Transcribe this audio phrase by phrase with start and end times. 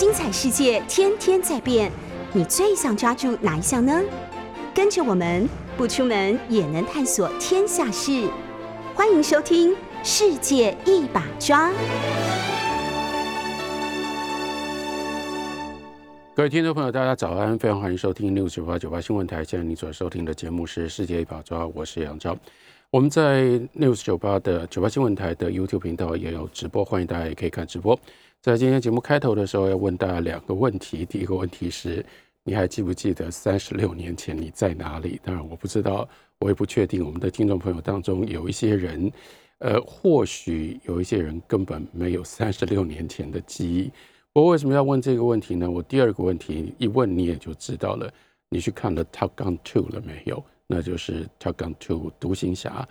[0.00, 1.92] 精彩世界天天在变，
[2.32, 4.00] 你最想抓住哪一项呢？
[4.74, 8.26] 跟着我们不出门也能探索天下事，
[8.94, 11.68] 欢迎收听《世界一把抓》。
[16.34, 17.58] 各位听众朋友，大家早安！
[17.58, 19.44] 非常欢迎收听 News 九八九八新闻台。
[19.44, 22.34] 现在你所收听的节目是《世界一把抓》，我是杨昭。
[22.88, 23.42] 我们在
[23.78, 28.00] News 九八的九八新闻台的 YouTube 频道也有直播，欢迎大家也可以看直播。
[28.42, 31.04] 在今天节目开头的时候，要问大家两个问题。
[31.04, 32.02] 第一个问题是，
[32.42, 35.20] 你还记不记得三十六年前你在哪里？
[35.22, 36.08] 当然我不知道，
[36.38, 37.04] 我也不确定。
[37.04, 39.12] 我们的听众朋友当中有一些人，
[39.58, 43.92] 呃，或许有一些人根本没有三十六年前的记忆。
[44.32, 45.70] 我为什么要问这个问题呢？
[45.70, 48.10] 我第二个问题一问你也就知道了。
[48.48, 50.42] 你去看了《Top Gun 2》了没有？
[50.66, 51.88] 那就是《Top Gun 2》
[52.18, 52.88] 独行侠。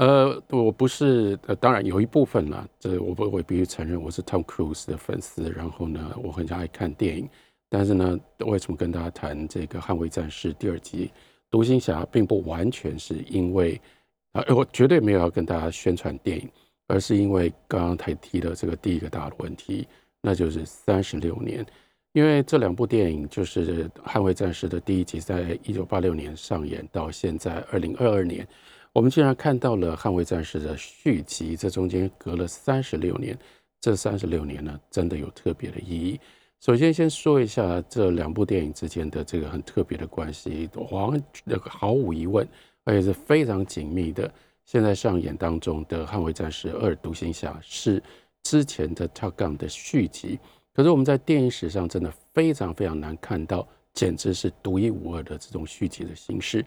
[0.00, 5.52] 呃，我不是，呃，当然有一部分啦，这我不我必须承认，我是 Tom Cruise 的粉丝。
[5.52, 7.28] 然后呢，我很爱看电影。
[7.68, 11.08] 但是呢，为什么跟大家谈这个《捍卫战士》第二集
[11.50, 13.78] 《独行侠》，并不完全是因为
[14.32, 16.48] 啊，我绝对没有要跟大家宣传电影，
[16.86, 19.86] 而是因为刚刚才提的这个第一个大的问题。
[20.22, 21.62] 那就是三十六年，
[22.12, 28.48] 因为这两部电影就是《捍卫战士》的第一集，在一九八六年上演到现在二零二二年，
[28.92, 33.38] 我们竟然看到了《捍卫战士》的续集，这中间隔了三十六年，
[33.80, 36.18] 这三十六年呢，真的有特别的意义。
[36.60, 41.12] 首先，先说一下这两部电影之间的这个很特别的关系，毫
[41.60, 42.46] 毫无疑问，
[42.84, 44.30] 而且是非常紧密的。
[44.64, 48.02] 现在上演当中的《捍卫战士二：独行侠》是。
[48.42, 50.38] 之前的《Top Gun》的续集，
[50.72, 56.64] 可是我们在电影史上真的非常非常难看到，简直是独一无二的这种续集的形式。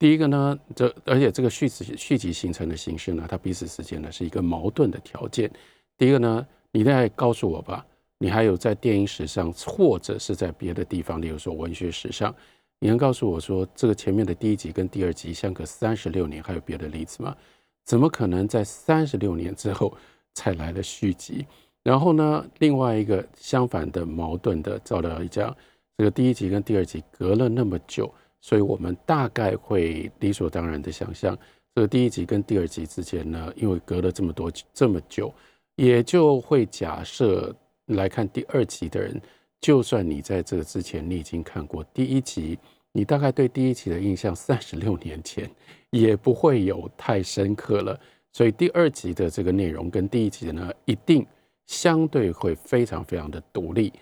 [0.00, 5.48] 第一个呢，这而且这个续集续集形成的形式呢，它彼此之间呢是一个矛盾的条件。
[5.96, 7.86] 第一个呢，你再告诉我吧，
[8.18, 12.34] 你还有在电影史上或者是在别的地方，例如说文学史上，
[12.80, 17.36] 你能告诉我说这个前面的第一集跟第二集相隔三十六年，还有别的例子吗？
[17.84, 19.96] 怎么可能在三十六年之后？
[20.32, 21.44] 才来了续集，
[21.82, 25.54] 然后呢，另外一个相反的矛盾的，照道理讲，
[25.98, 28.08] 这个第一集跟第二集隔了那么久，
[28.40, 31.36] 所以我们大概会理所当然的想象，
[31.74, 35.32] 这个第一集跟第二集之间呢，因为隔了这么多这么久，
[35.76, 37.54] 也就会假设
[37.86, 39.20] 来看第二集的人，
[39.60, 42.58] 就算你在这个之前你已经看过第一集，
[42.92, 45.48] 你大概对第一集的印象三十六年前
[45.90, 47.98] 也不会有太深刻了。
[48.32, 51.26] 所以第二集的这个内容跟第一集呢，一定
[51.66, 53.92] 相对会非常非常的独立。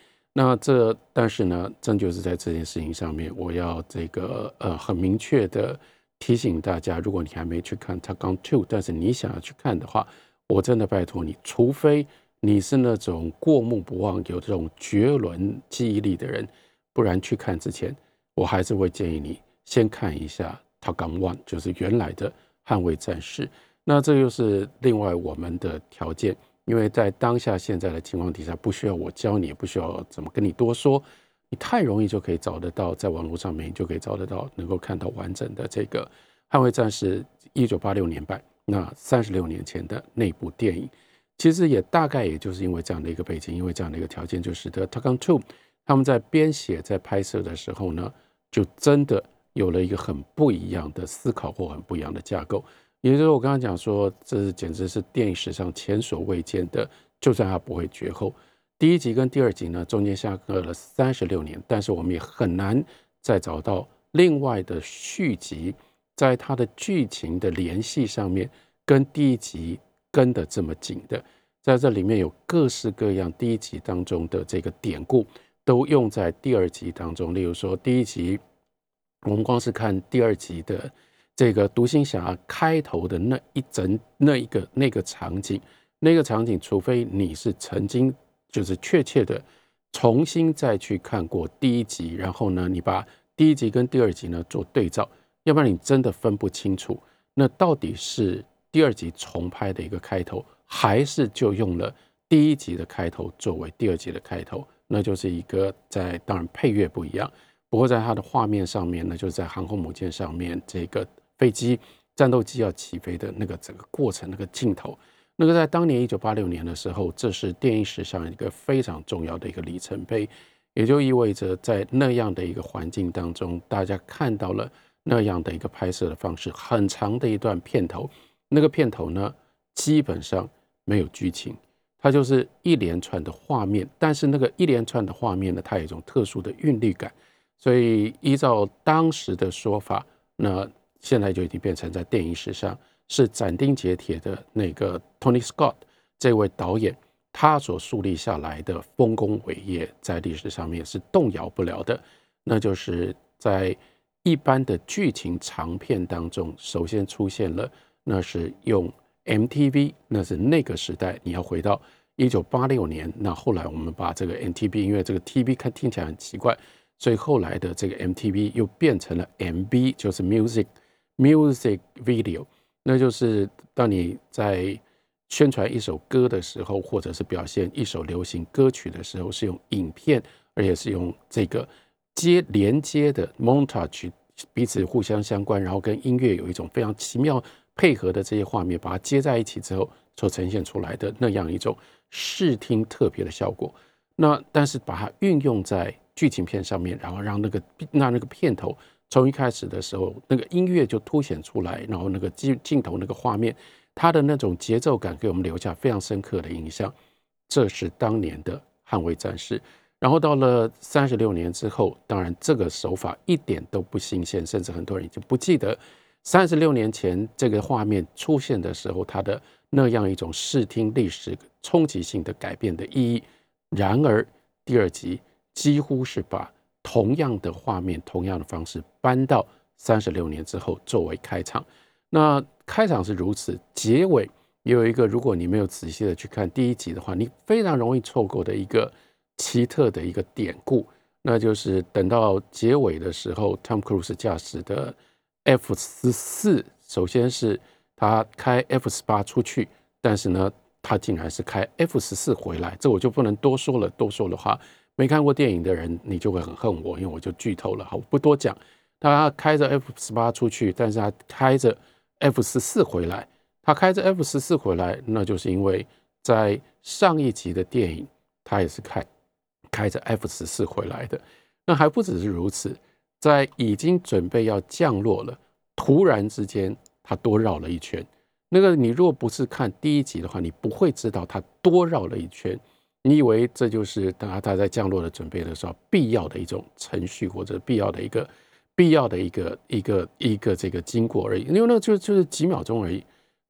[0.41, 5.77] 那这但是呢，正就是在这件事情上面，我要这个呃很明确的
[6.21, 10.07] 提醒大家，如果你还没去看《Top Gun 2》，但是你想要去看的话，
[10.47, 12.07] 我真的拜托你，除非
[12.39, 16.47] 你是那种过目不忘、有这种绝伦记忆力的人，
[16.93, 17.93] 不然去看之前，
[18.37, 20.57] 我还是会建议你先看一下
[20.87, 22.31] 《Top Gun 1》，就是原来的
[22.65, 23.45] 《捍卫战士》。
[23.83, 26.37] 那这又是另外我们的条件，
[26.69, 31.03] 因为在当下现在的情况底下，不需要我教你，也不需要怎么跟你多说，
[31.49, 36.09] 你太容易就可以找得到，在网络上面就可以找得到，能够看到完整的这个
[36.55, 37.23] 《捍卫战士》
[37.55, 40.87] 一九八六年版，那三十六年前的那部电影，
[41.39, 45.39] 其实也大概也就是因为这样的一个背景，因为这样的一个条件，就使得《Top Gun 2》
[45.87, 48.13] 他们在编写、在拍摄的时候呢，
[48.51, 49.25] 就真的
[49.55, 52.63] 有了一个很不一样的思考或很不一样的架构。
[53.01, 56.89] 也就是我刚刚讲说，这是简直是电影史上前所未见的。
[57.21, 58.35] 就算它不会绝后，
[58.79, 62.85] 第一集跟第二集呢，中间相隔了三十六年，但是我们也很难
[63.21, 65.75] 再找到另外的续集，
[66.17, 68.49] 在它的剧情的联系上面
[68.85, 69.79] 跟第一集
[70.11, 71.23] 跟得这么紧的。
[71.63, 75.27] 在这里面有各式各样第一集当中的这个典故，
[75.65, 77.35] 都用在第二集当中。
[77.35, 78.39] 例如说，第一集
[79.23, 80.91] 我们光是看第二集的。
[81.39, 85.61] 这个独行侠开头的那一整那一个那个场景，
[86.01, 88.13] 那个场景，除非你是曾经
[88.49, 89.41] 就是确切的
[89.93, 93.07] 重新再去看过第一集，然后呢，你把
[93.37, 95.09] 第一集跟第二集呢做对照，
[95.45, 97.01] 要不然你真的分不清楚，
[97.35, 101.95] 那到底是第二集重拍的一个开头，还是就用了
[102.29, 104.67] 第一集的开头作为第二集的开头？
[104.89, 107.31] 那就是一个在当然配乐不一样，
[107.71, 111.07] 不过在它的画面上面呢，就是在航空母舰上面这个。
[111.39, 111.79] 飞机、
[112.17, 114.99] 战斗机要起飞的那个整个过程，那个镜头，
[115.37, 120.29] 那个在当年一九八六年的时候，这是电影史上一个非常重要的一个里程碑，
[120.75, 124.71] 也就意味着在那样的一个环境当中，大家看到了
[125.05, 128.11] 那样的一个拍摄的方式，很长的一段片头，
[128.49, 129.33] 那个片头呢，
[129.75, 130.49] 基本上
[130.85, 131.57] 没有剧情，
[131.99, 137.13] 它就是一连串的画面，但是那个一连串的画面呢，它有一种特殊的韵律感，
[137.57, 140.05] 所以依照当时的说法，
[140.37, 140.69] 那
[141.01, 142.79] 现在就已经变成在电影史上
[143.09, 145.75] 是斩钉截铁的那个 Tony Scott
[146.19, 146.97] 这位导演
[147.33, 152.03] 他所树立下来的丰功伟业，在历史上面是动摇不了的，
[152.45, 153.77] 那就是在
[154.23, 157.71] 一般的剧情长片当中，首先出现了，
[158.05, 158.93] 那是用。
[159.25, 161.79] MTV 那是那个时代，你要回到
[162.17, 163.13] 一九八六年。
[163.15, 166.57] 那后来我们把这个 MTV，因为这个 TV 看听起来很奇怪，
[166.97, 170.65] 所以后来的这个 MTV 又变成了 MV，就是 Music
[171.19, 172.47] Music Video。
[172.83, 174.81] 那就是当你在
[175.29, 180.23] 宣传一首歌的时候，或者是表现一首流行歌曲的时候，是用影片，
[180.55, 181.69] 而且是用这个
[182.15, 184.11] 接连接的 montage，
[184.55, 187.43] 彼此互相相关，然后跟音乐有一种非常奇妙。
[187.77, 191.77] 配合的这些画面，把它接在一起之后，所呈现出来的那样一种
[192.11, 193.73] 视听特别的效果。
[194.17, 197.63] 那但是把它运用在剧情片上面，然后让那个
[197.93, 198.77] 那那个片头
[199.11, 203.55] 从一开始的时候，那个音乐就凸显出来，然后那个镜镜头那个画面，
[203.95, 206.93] 它的那种节奏感给我们留下非常深刻的印象。
[207.49, 209.61] 这是当年的捍卫战士。
[209.99, 215.77] 然后到了三十六年之后，当然这个手法一点都不新鲜，甚至很多人已经不记得。
[216.23, 219.41] 三十六年前这个画面出现的时候，它的
[219.71, 223.23] 那样一种视听历史冲击性的改变的意义。
[223.71, 224.25] 然而，
[224.65, 225.19] 第二集
[225.55, 226.53] 几乎是把
[226.91, 229.47] 同样的画面、同样的方式搬到
[229.77, 231.63] 三十六年之后作为开场。
[232.09, 234.27] 那开场是如此，结尾
[234.63, 238.91] 也有一个，如果你没有仔细的去看第一集的话，你非常容易错过的一个
[239.37, 240.87] 奇特的一个典故，
[241.21, 244.95] 那就是等到结尾的时候，Tom Cruise 驾驶的。
[245.45, 247.59] F 十四，首先是
[247.97, 249.67] 他开 F 十八出去，
[249.99, 250.53] 但是呢，
[250.83, 253.89] 他竟然是开 F 十四回来，这我就不能多说了。
[253.91, 254.61] 多说的话，
[254.99, 257.85] 没看过电影的人你就会很恨我，因为我就剧透了。
[257.85, 258.57] 好，我不多讲。
[258.99, 261.79] 他开着 F 十八出去，但是他开着
[262.19, 263.29] F 十四回来。
[263.63, 265.87] 他开着 F 十四回来，那就是因为
[266.25, 268.05] 在上一集的电影，
[268.43, 269.07] 他也是开
[269.71, 271.21] 开着 F 十四回来的。
[271.65, 272.77] 那还不只是如此。
[273.21, 275.39] 在已经准备要降落了，
[275.77, 278.05] 突然之间他多绕了一圈。
[278.49, 282.59] 那个你如果不是看第一集的话，你不会知道他多绕了一圈。
[283.09, 288.29] 你以为这就是他他在降落的准备的时候必要的一种程序，或者必要的一个
[288.75, 291.43] 必要的一个一个一个这个经过而已。
[291.45, 293.03] 因为那就就是几秒钟而已。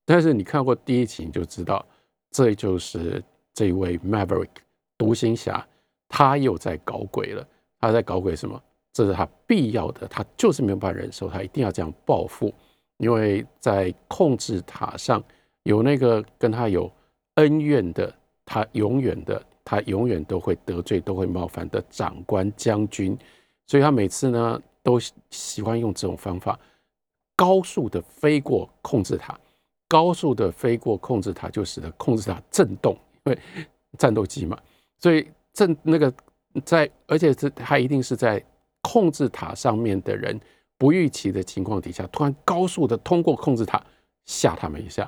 [0.07, 1.85] 但是你看过第一集，你就知道
[2.31, 3.21] 这就是
[3.53, 4.49] 这位 Maverick
[4.97, 5.67] 独行侠，
[6.09, 7.45] 他又在搞鬼了。
[7.81, 8.63] 他在搞鬼什么？
[8.93, 12.53] 这是他必要的，他就是没有办法忍受，他一定要这样报复，
[12.97, 15.23] 因为在控制塔上
[15.63, 16.91] 有那个跟他有
[17.35, 18.13] 恩怨的，
[18.45, 23.15] 他永远的，他永远都会得罪、都会冒犯的长官将军，
[23.67, 24.99] 所以他每次呢都
[25.29, 26.59] 喜欢用这种方法，
[27.37, 29.39] 高速的飞过控制塔，
[29.87, 32.95] 高速的飞过控制塔，就使得控制塔震动，
[33.25, 33.39] 因为
[33.99, 34.59] 战斗机嘛，
[34.99, 36.11] 所以震那个
[36.65, 38.43] 在，而且是他一定是在。
[38.81, 40.41] 控制塔上面的人
[40.79, 43.85] 不预期的情况底下，突然高速的通过控制塔，
[44.25, 45.03] 吓他们一下，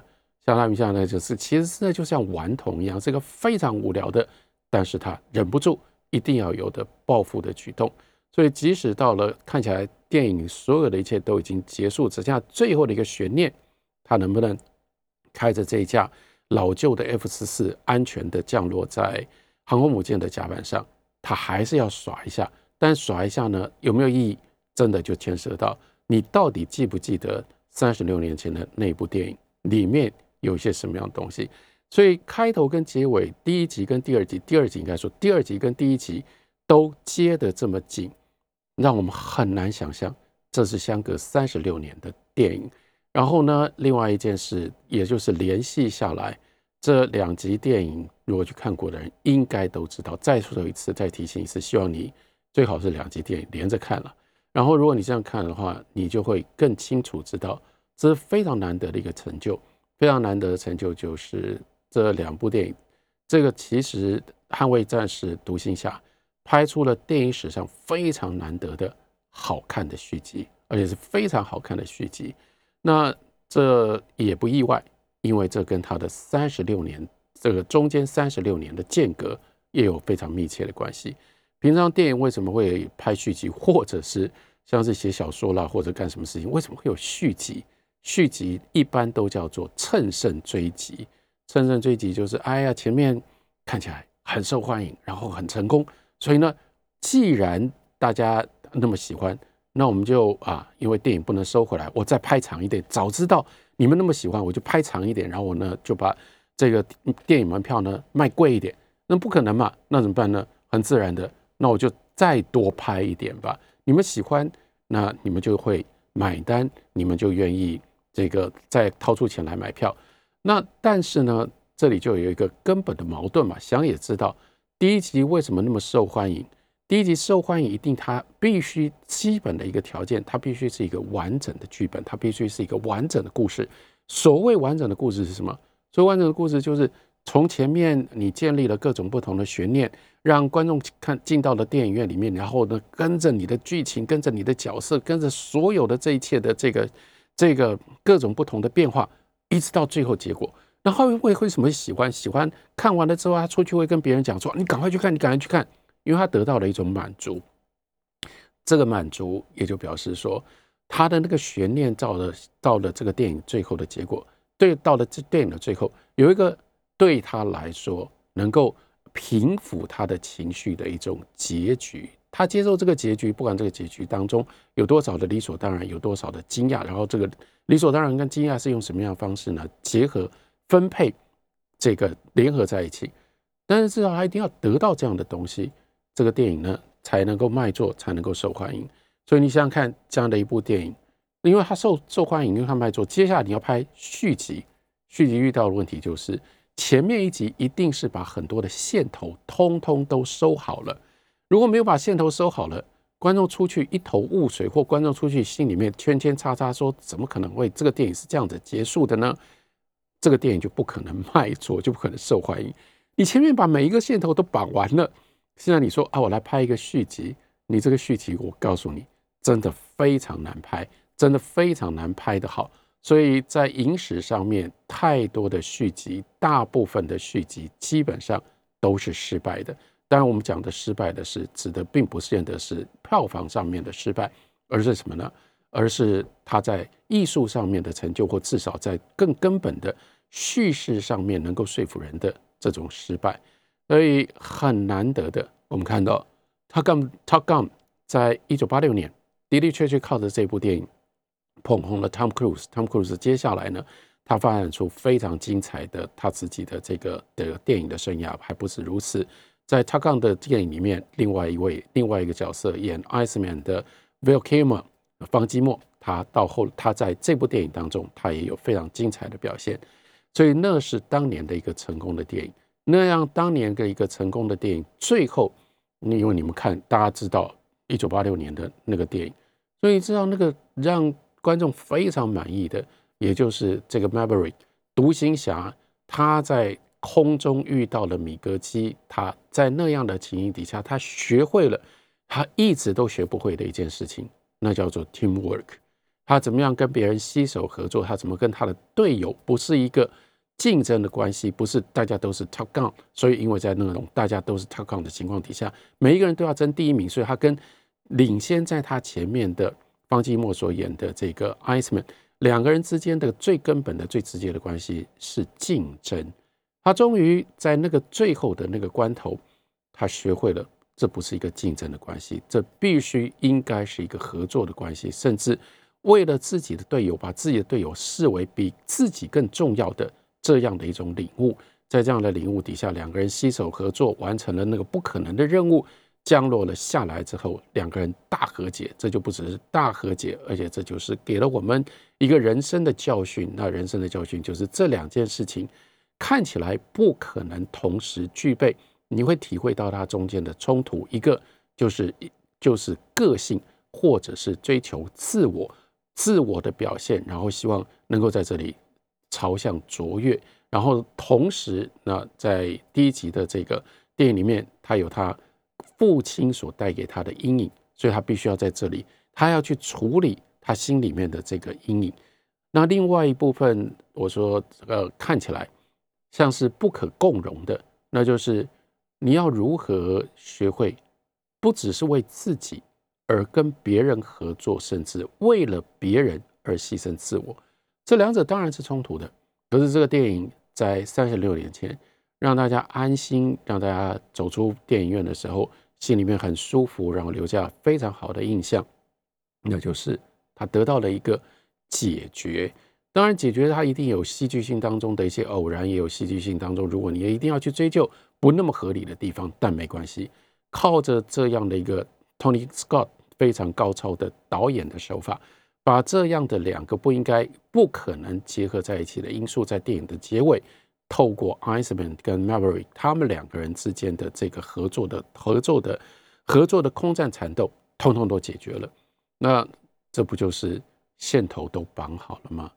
[0.44, 4.28] 吓他们一下呢，就是其实这就像顽童一样，是个非常无聊的，
[4.70, 5.78] 但是他忍不住
[6.10, 7.92] 一定要有的报复的举动。
[8.32, 13.52] 所以即使到了看起来电影所有的一切都已经结束，只剩下最后的一个悬念，
[14.04, 14.56] 他能不能
[15.32, 16.10] 开着这一架
[16.48, 19.26] 老旧的 F 十四安全的降落在
[19.64, 20.86] 航空母舰的甲板上，
[21.20, 22.50] 他还是要耍一下。
[22.78, 24.38] 但耍一下呢，有没有意义？
[24.74, 30.10] 真的就牵涉到你到底记不记得三十六年前的那部电影里面
[30.40, 31.50] 有些什么样的东西？
[31.90, 36.24] 所以开头跟结尾，第一集跟第二集，第二集应该说第二集跟第一集
[36.66, 38.10] 都接得这么紧，
[38.76, 40.14] 让我们很难想象
[40.52, 42.70] 这是相隔三十六年的电影。
[43.12, 46.38] 然后呢，另外一件事，也就是联系下来
[46.80, 50.16] 这两集电影，如果去看过的人应该都知道。
[50.16, 52.12] 再说一次，再提醒一次，希望你。
[52.52, 54.12] 最好是两集电影连着看了，
[54.52, 57.62] 然后如果你这样看的话，你就会更清楚知道，
[57.96, 59.56] 这是非常难得的一个成就，
[59.98, 62.74] 非常难得的成就就是这两部电影。
[63.28, 64.20] 这个其实
[64.56, 65.90] 《捍卫战士》《独行侠》
[66.42, 68.94] 拍出了电影史上非常难得的
[69.28, 72.34] 好看的续集，而且是非常好看的续集。
[72.82, 73.14] 那
[73.48, 74.82] 这也不意外，
[75.20, 77.06] 因为这跟他的三十六年
[77.40, 79.38] 这个中间三十六年的间隔
[79.70, 81.14] 也有非常密切的关系。
[81.60, 84.28] 平常电影为什么会拍续集，或者是
[84.64, 87.64] 像是写小说啦，或者干什么事情，为什么会有续集？
[88.02, 91.06] 续集一般都叫做乘胜追击。
[91.52, 93.20] 乘胜追击就是，哎呀，前面
[93.66, 95.84] 看起来很受欢迎，然后很成功。
[96.20, 96.54] 所以呢，
[97.00, 99.36] 既然大家那么喜欢，
[99.72, 102.80] 那我们就啊，因为电影不能收回来，我再拍长一点。
[102.88, 103.44] 早知道
[103.76, 106.16] 你们那么喜欢，我就拍长一点，然后我呢就把
[106.56, 106.80] 这个
[107.26, 108.72] 电影门票呢卖贵一点。
[109.08, 109.72] 那不可能嘛？
[109.88, 110.46] 那怎么办呢？
[110.68, 113.58] 很自然的，那我就再多拍一点吧。
[113.82, 114.48] 你们喜欢，
[114.86, 117.80] 那你们就会买单，你们就愿意
[118.12, 119.92] 这个再掏出钱来买票。
[120.42, 123.58] 那但是呢，这里就有一个根本的矛盾嘛。
[123.58, 124.34] 想也知道，
[124.78, 126.44] 第一集为什么那么受欢迎？
[126.88, 133.68] 第一集受欢迎，一定它必须基本的一个条件，它必须是一个完整的剧本，它必须是一个完整的故事。
[134.08, 135.56] 所谓完整的故事是什么？
[135.92, 136.90] 所谓完整的故事就是
[137.24, 139.90] 从前面你建立了各种不同的悬念，
[140.22, 146.88] 让观众看进到了电影院里面，然后呢，跟着你的剧情，跟着你的角色，跟着所有的这一切的这个
[147.36, 149.08] 这个各种不同的变化。
[149.50, 150.52] 一直到最后结果，
[150.82, 152.10] 那后面会为什么喜欢？
[152.10, 155.66] 喜欢看完了之后，他出去会跟别人讲说：“你赶快去看，你赶快去看。”
[156.04, 157.42] 因为他得到了一种满足。
[158.64, 160.42] 这个满足也就表示说，
[160.88, 164.26] 他的那个悬念到了到了这个电影最后的结果，
[164.56, 166.56] 对，到了这电影的最后，有一个
[166.96, 168.74] 对他来说能够
[169.12, 172.08] 平抚他的情绪的一种结局。
[172.30, 177.28] 他接受这个结局，不管这个结局当中有多少的理所当然，有多少的惊讶，然后这个
[177.66, 179.66] 理所当然跟惊讶是用什么样的方式呢？
[179.82, 180.30] 结合
[180.68, 181.12] 分配，
[181.78, 183.10] 这个联合在一起。
[183.66, 185.72] 但是至少他一定要得到这样的东西，
[186.14, 188.88] 这个电影呢才能够卖座，才能够受欢迎。
[189.26, 190.94] 所以你想想看，这样的一部电影，
[191.42, 194.64] 因为它受受欢迎，因为它卖座，接下来你要拍续集，
[195.08, 196.40] 续集遇到的问题就是
[196.76, 201.00] 前面一集一定是把很多的线头通通都收好了。
[201.50, 202.82] 如果没有把线头收好了，
[203.18, 209.36] 观众出去一头雾水，或观众出去心里面圈圈叉叉，说怎么可能会这个电影是这样子结束的呢？
[210.20, 212.72] 这个电影就不可能卖座，就不可能受欢迎。
[213.16, 215.10] 你前面把每一个线头都绑完了，
[215.56, 217.34] 现在你说啊，我来拍一个续集，
[217.66, 219.04] 你这个续集我告诉你，
[219.42, 222.70] 真的非常难拍，真的非常难拍得好。
[223.02, 228.40] 所以在影史上面，太多的续集，大部分的续集基本上
[228.78, 229.76] 都是失败的。
[230.10, 234.28] 当然，我们讲的失败的是指的，并不见得是票房上面的失败，
[234.66, 235.32] 而是什么呢？
[235.70, 239.94] 而是他在艺术上面的成就，或至少在更根本的
[240.28, 243.40] 叙事上面能够说服人的这种失败。
[243.86, 246.26] 所以很难得的，我们看到
[246.74, 247.66] 《Top Gun》《Top Gun》
[248.08, 249.08] 在一九八六年
[249.48, 250.84] 的的确确靠着这部电影
[251.62, 252.64] 捧红了 Tom Cruise。
[252.74, 253.80] Tom Cruise 接下来呢，
[254.24, 259.24] 他发展出非常精彩的他自己的这个的电影的生涯，还不是如此。
[259.70, 263.80] 在《Top Gun》的电影里面，另外一位另外一个角色演 Iceman 的
[264.22, 264.82] Val Kilmer
[265.30, 269.78] 方基莫，他到后他在这部电影当中，他也有非常精彩的表现，
[270.34, 272.52] 所以那是当年的一个成功的电影。
[272.82, 275.54] 那样当年的一个成功的电影，最后，
[276.00, 277.54] 因为你们看，大家知道
[277.86, 279.32] 一九八六年的那个电影，
[279.82, 282.84] 所以知道那个让观众非常满意的，
[283.18, 284.54] 也就是这个 Maverick
[284.96, 285.72] 独行侠，
[286.08, 286.76] 他在。
[287.00, 291.80] 空中遇到了米格机，他在那样的情形底下，他学会了
[292.28, 294.28] 他一直都学不会的一件事情，
[294.58, 295.64] 那叫做 teamwork。
[296.26, 298.04] 他怎么样跟别人携手合作？
[298.04, 300.08] 他怎么跟他的队友不是一个
[300.58, 302.92] 竞争的关系，不是大家都是 Top Gun。
[303.12, 307.58] 所以，因为在那种大家都是 Top Gun 的情况底下，每一个人都要争第一名，所以他跟
[308.10, 309.74] 领先在他前面的
[310.08, 312.04] 方季莫所演的这个 Iceman
[312.40, 316.32] 两个人之间的最根本的、最直接的关系是竞争。
[316.82, 319.38] 他终于在那个最后的那个关头，
[319.92, 325.58] 他学会了，这不是一个竞争的关系，这必须应该是一个合作的关系，甚至
[326.02, 330.10] 为了自己的队友，把自己的队友视为比自己更重要的
[330.40, 331.56] 这样的一种领悟。
[331.86, 335.84] 在这样的领悟底下，两个人携手合作，完成了那个不可能的任务，
[336.24, 338.90] 降落了下来之后，两个人大和解。
[338.96, 341.84] 这就不只是大和解，而且这就是给了我们
[342.18, 343.52] 一个人生的教训。
[343.54, 345.68] 那人生的教训就是这两件事情。
[346.20, 348.76] 看起来不可能同时具备，
[349.08, 351.08] 你会体会到它中间的冲突。
[351.10, 351.40] 一个
[351.74, 352.14] 就是
[352.60, 353.58] 就是个性，
[353.90, 355.74] 或者是追求自我、
[356.14, 358.76] 自我的表现，然后希望能够在这里
[359.30, 360.38] 朝向卓越。
[360.68, 363.82] 然后同时，那在第一集的这个
[364.14, 365.36] 电影里面，他有他
[365.96, 372.12] 父亲所带给他的阴影，所以他必须要在这里，他要去处理他心里面的这个阴影。
[372.70, 375.66] 那另外一部分，我说呃，看起来。
[376.30, 378.68] 像是不可共融的，那就是
[379.18, 380.96] 你要如何学会，
[381.60, 382.82] 不只是为自己
[383.26, 387.56] 而跟别人合作，甚至为了别人而牺牲自我。
[388.04, 389.30] 这两者当然是冲突的。
[389.68, 391.96] 可是这个电影在三十六年前
[392.38, 398.84] 让大家安心，让大家走出电影院的时候心里面很舒服，然后留下非常好的印象，
[399.62, 400.18] 那就是
[400.54, 401.40] 他得到了一个
[401.88, 402.72] 解决。
[403.12, 410.30] 当然，解决它一定有戏剧性当中的一些偶然，也有戏剧性当中，如果你也一定要去追究不那么合理的地方，但没关系，
[410.70, 412.06] 靠着这样的一个
[412.38, 415.40] Tony Scott 非常高超的导演的手法，
[415.82, 420.62] 把这样的两个不应该、不可能结合在一起的因素，在电影的结尾，
[421.08, 426.00] 透过 Iceman 跟 Maverick 他们两个人之间的这个合作的合作的
[426.46, 428.88] 合作的空战缠斗，通通都解决了。
[429.36, 429.66] 那
[430.12, 430.80] 这不就是
[431.18, 432.70] 线头都绑好了吗？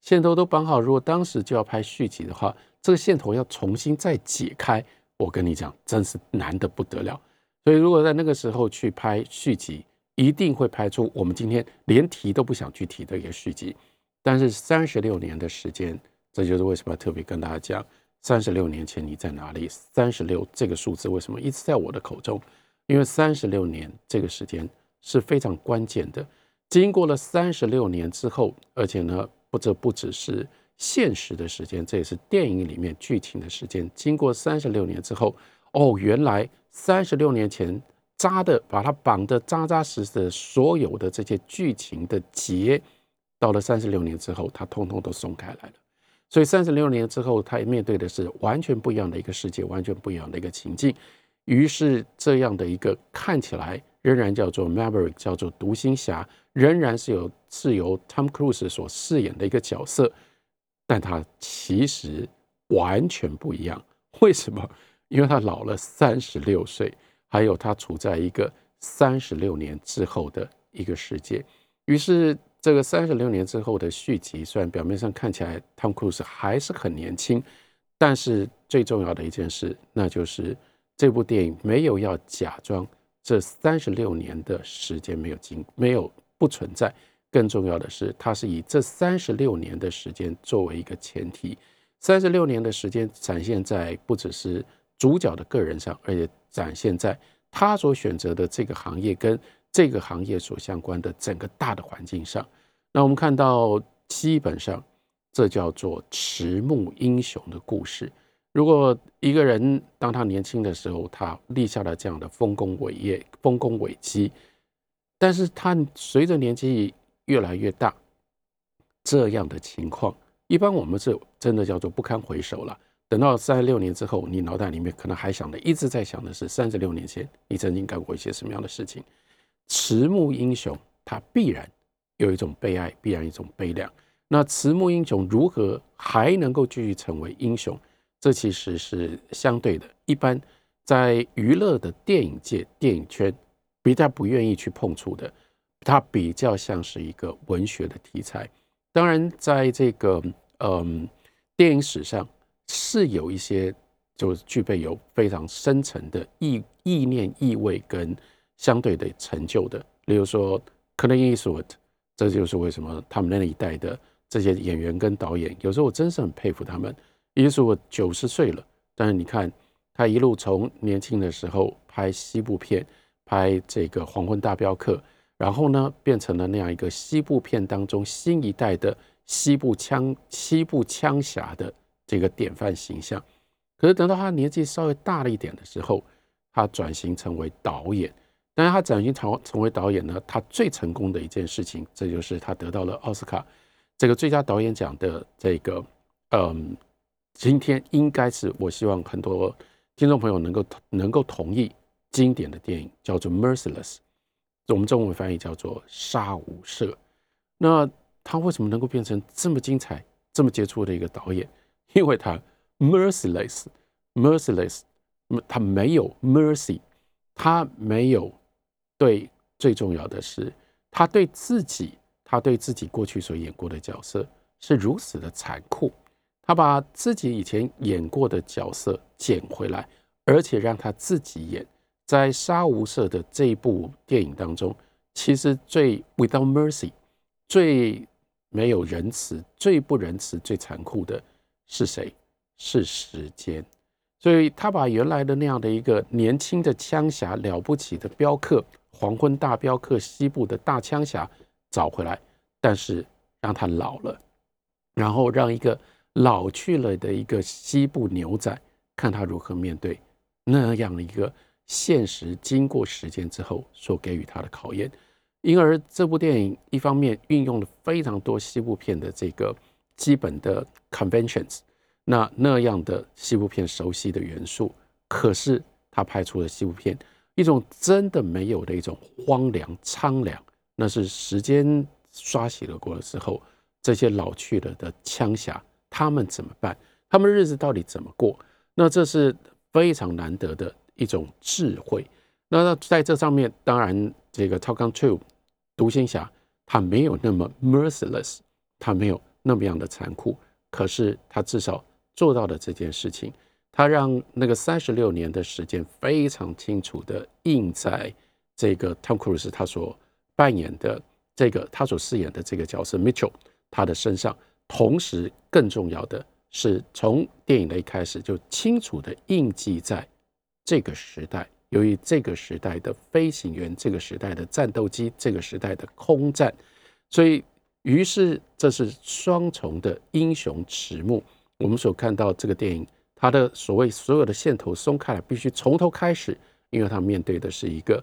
[0.00, 4.82] 线头都绑好，如果当时就要拍续集的话，这个线头要重新再解开，
[5.18, 7.20] 我跟你讲，真是难得不得了。
[7.64, 13.76] 所以，如果在那个时候去拍续集，一定会拍出我们今天连提都不想去提的一个续集。
[14.22, 16.00] 但是三十六年的时间，
[16.32, 17.86] 这就是为什么特别跟大家讲，
[18.22, 19.68] 三十六年前你在哪里？
[19.68, 22.40] 三十六这个数字为什么一直在我的口中？
[22.86, 24.66] 因为三十六年这个时间
[25.02, 26.26] 是非常关键的。
[26.70, 29.28] 经过了三十六年之后，而且呢。
[29.50, 33.90] 不，这不只是现实的时间，这也是电影里面剧情的时间。
[33.94, 35.34] 经过三十六年之后，
[35.72, 37.80] 哦，原来三十六年前
[38.16, 42.80] 扎的，把它绑得扎扎实实的，所有的这些剧情的结，
[43.38, 45.74] 到了三十六年之后，它通通都松开来了。
[46.28, 50.94] 所以三十六年之后，他面对的是完全不一样的一个世界，完全不一样的一个情境。
[51.46, 56.28] 于是，这样的一个看起来仍然叫做 Maverick，叫做独行侠。
[56.52, 60.12] 仍然是由是由 Tom Cruise 所饰演的一个角色，
[60.86, 62.28] 但他其实
[62.68, 63.80] 完全不一样。
[64.20, 64.68] 为什么？
[65.08, 66.92] 因为他老了三十六岁，
[67.28, 71.44] 还有他处在一个三十六年之后的一个世界。
[71.86, 77.42] 于是，这个三十六年之后的续集，虽然表面上看起来 Tom Cruise 还是很年轻，
[77.96, 80.56] 但是最重要的一件事，那就是
[80.96, 82.86] 这部电影没有要假装
[83.22, 86.10] 这三十六年的时间没有经没有。
[86.40, 86.90] 不存在。
[87.30, 91.58] 更重要的是，它是以这三十六年的时间作为一个前提，
[91.98, 94.64] 三十六年的时间展现在不只是
[94.96, 97.14] 主角的个人上，而且展现在
[97.50, 99.38] 他所选择的这个行业跟
[99.70, 102.44] 这个行业所相关的整个大的环境上。
[102.90, 103.78] 那我们看到，
[104.08, 104.82] 基本上
[105.30, 108.10] 这叫做迟暮英雄的故事。
[108.52, 114.32] 如果一个人当他年轻的时候，他立下了这样的丰功伟业、丰功伟绩。
[115.18, 116.92] 但是他随着年纪
[117.26, 117.94] 越来越大，
[119.04, 122.76] 这样的情况，一般我们是真的叫做不堪回首了。
[123.08, 129.02] 等到三十六年之后，你脑袋里面可能还想的，一直在想的是三十六年前你曾经干过一些什么样的事情。
[129.68, 131.70] 迟暮英雄，他必然
[132.16, 133.92] 有一种悲哀，必然一种悲凉。
[134.26, 137.78] 那迟暮英雄如何还能够继续成为英雄？
[138.20, 139.86] 这其实是相对的。
[140.04, 140.40] 一般
[140.84, 143.34] 在娱乐的电影界、电影圈。
[143.82, 145.32] 比较不愿意去碰触的，
[145.80, 148.46] 它比较像是一个文学的题材。
[148.92, 150.22] 当然，在这个
[150.58, 151.08] 嗯
[151.56, 152.28] 电影史上
[152.68, 153.74] 是有一些
[154.14, 158.14] 就具备有非常深层的意意念意味跟
[158.58, 159.82] 相对的成就的。
[160.04, 160.60] 例如说
[160.98, 161.64] ，Clint Eastwood，
[162.18, 166.94] 这就是为什么他们那一代的这些演员跟导演，有时候我真是很佩服他们。
[167.48, 169.50] Eastwood 九十岁了，但是你看
[169.94, 172.86] 他一路从年轻的时候拍西部片。
[173.22, 174.96] 拍这个《黄昏大镖客》，
[175.38, 181.72] 然后呢，变成了那样一个西部片当中新一代的西部枪西部枪侠的
[182.08, 183.22] 这个典范形象。
[183.78, 186.02] 可是等到他年纪稍微大了一点的时候，
[186.52, 188.12] 他转型成为导演。
[188.52, 193.46] 但是他转型成成为导演呢，他最成功的一件事情，这就是他得到了奥斯卡
[193.96, 195.84] 这个最佳导演奖的这个
[196.30, 196.76] 嗯，
[197.34, 199.54] 今天应该是我希望很多
[199.96, 201.70] 听众朋友能够能够同意。
[202.10, 203.96] 经典的电影叫做《Merciless》，
[204.66, 206.86] 我们中文翻译叫做《杀无赦》。
[207.56, 207.88] 那
[208.24, 211.48] 他为什么能够变成这么精彩、这么杰出的一个导演？
[211.94, 212.36] 因为他
[212.80, 214.80] Merciless，Merciless，
[215.46, 216.80] 他没有 mercy，
[217.32, 218.32] 他没有
[218.98, 220.52] 对，最重要的是，
[220.90, 221.92] 他对自己，
[222.24, 224.26] 他对自己过去所演过的角色
[224.58, 225.92] 是如此的残酷。
[226.50, 229.88] 他把自己以前演过的角色捡回来，
[230.24, 231.64] 而且让他自己演。
[232.08, 234.74] 在《杀无赦》的这一部电影当中，
[235.14, 236.90] 其实最 without mercy、
[237.46, 238.04] 最
[238.48, 241.22] 没有仁慈、最不仁慈、最残酷的
[241.68, 242.12] 是谁？
[242.56, 243.64] 是时间。
[244.18, 248.60] 所以他把原来的那样的一个年轻的枪侠、了不起的镖客、
[248.90, 251.30] 黄昏大镖客、西部的大枪侠
[251.70, 252.20] 找回来，
[252.60, 253.06] 但是
[253.40, 254.20] 让他老了，
[254.94, 255.78] 然后让一个
[256.14, 258.60] 老去了的一个西部牛仔
[258.96, 259.98] 看他如何面对
[260.44, 261.32] 那样的一个
[261.66, 264.90] 现实，经过时间之后所给予他的考验。
[265.42, 269.54] 因而这部电影一方面运用了非常多西部片的这个
[269.96, 271.60] 基本的 conventions，
[272.04, 274.74] 那那样的西部片熟悉的元素，
[275.08, 276.98] 可是他拍出了西部片
[277.36, 280.42] 一种真的没有的一种荒凉苍凉，
[280.74, 283.40] 那是时间刷洗了过了之后，
[283.80, 286.74] 这些老去了的枪侠他们怎么办？
[287.10, 288.38] 他们日子到底怎么过？
[288.74, 289.36] 那这是
[289.72, 292.06] 非常难得的一种智慧。
[292.48, 295.08] 那在这上面，当然这个《Top Gun 2》
[295.76, 296.30] 独行侠，
[296.64, 298.38] 他没有那么 merciless，
[298.78, 300.36] 他没有那么样的残酷，
[300.70, 303.32] 可是他至少做到了这件事情。
[303.72, 308.12] 他让那个三十六年的时间非常清楚的印在
[308.56, 309.96] 这个 Tom Cruise 他所
[310.34, 311.00] 扮演的
[311.36, 313.30] 这个他所饰演的这个角色 Mitchell
[313.70, 314.36] 他的身上，
[314.70, 316.24] 同时更重要的。
[316.52, 320.06] 是从电影的一开始就清楚地印记在
[320.64, 321.48] 这个时代。
[321.68, 326.52] 由于这个时代的飞行员、这个时代的战斗机、这个时代的空战，
[327.08, 327.44] 所以
[327.82, 331.22] 于是这是双重的英雄迟暮。
[331.58, 336.36] 我们所看到这个电影，它的所谓所有的线头松开来，必须从头开始，
[336.70, 338.02] 因为它面对的是一个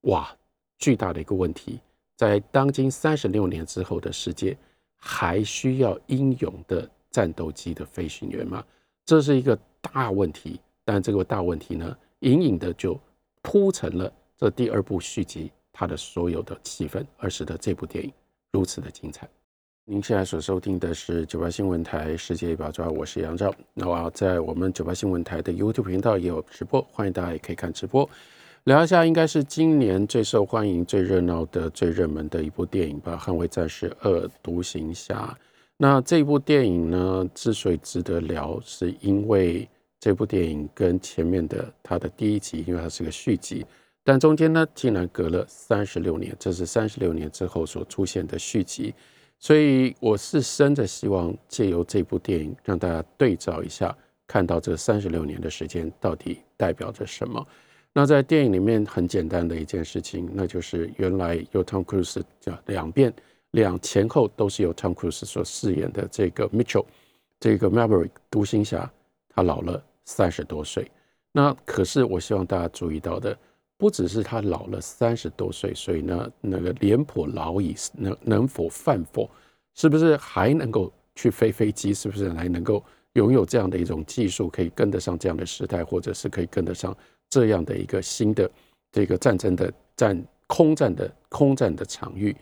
[0.00, 0.36] 哇
[0.78, 1.78] 巨大的一个问题，
[2.16, 4.56] 在当今三十六年之后的世界，
[5.04, 6.90] 还需要英勇的。
[7.14, 8.64] 战斗机的飞行员吗？
[9.06, 12.98] 这是一个大问题，但这个大问题呢，隐隐的就
[13.40, 18.12] 铺成了这第二部续集它的所有的气氛，而使得这部电影
[18.50, 19.28] 如此的精彩。
[19.84, 23.54] 您现在所收听的是九八新闻台世界一把抓，我是杨照。
[23.74, 28.10] 那我在我们九八新闻台的 YouTube 频道也有直播，欢迎大家也可以看直播。
[28.64, 35.36] 聊一下，应该是今年最受欢迎、最热闹的、最热门的一部电影吧，《捍卫战士二：独行侠》。
[35.76, 39.68] 那这部电影呢，之所以值得聊，是因为
[40.00, 43.66] 这部电影跟前面的它的第一集，因为它是个续集，
[44.02, 48.94] 但中间呢竟然隔了三十六年，这是三十六年之后所出现的续集，
[49.38, 53.94] 所以我是深的希望借由这部电影让大家对照一下，
[54.26, 57.46] 看到这三十六年的时间到底代表着什么。
[57.96, 63.14] 那在电影里面很简单的一件事情，那就是原来由 Tom Cruise 讲两遍。
[63.52, 66.84] 两前后都是由 Tom Cruise 所饰演的这个 Mitchell，
[67.38, 68.90] 这个 Maverick 独行侠，
[69.28, 70.90] 他老了三十多岁。
[71.30, 73.38] 那可是我希望大家注意到的，
[73.78, 79.30] 不只是他老了三十多岁，所以呢，那个廉颇老矣，能能否饭否，
[79.74, 81.94] 是不是还能够去飞飞机？
[81.94, 86.96] 是不是还能够拥有这样的一种技术，可以跟得上这样的时代，或者是可以跟得上
[87.34, 88.48] 这样的一个新的
[88.92, 92.36] 这个战争的战空战的空战的场域？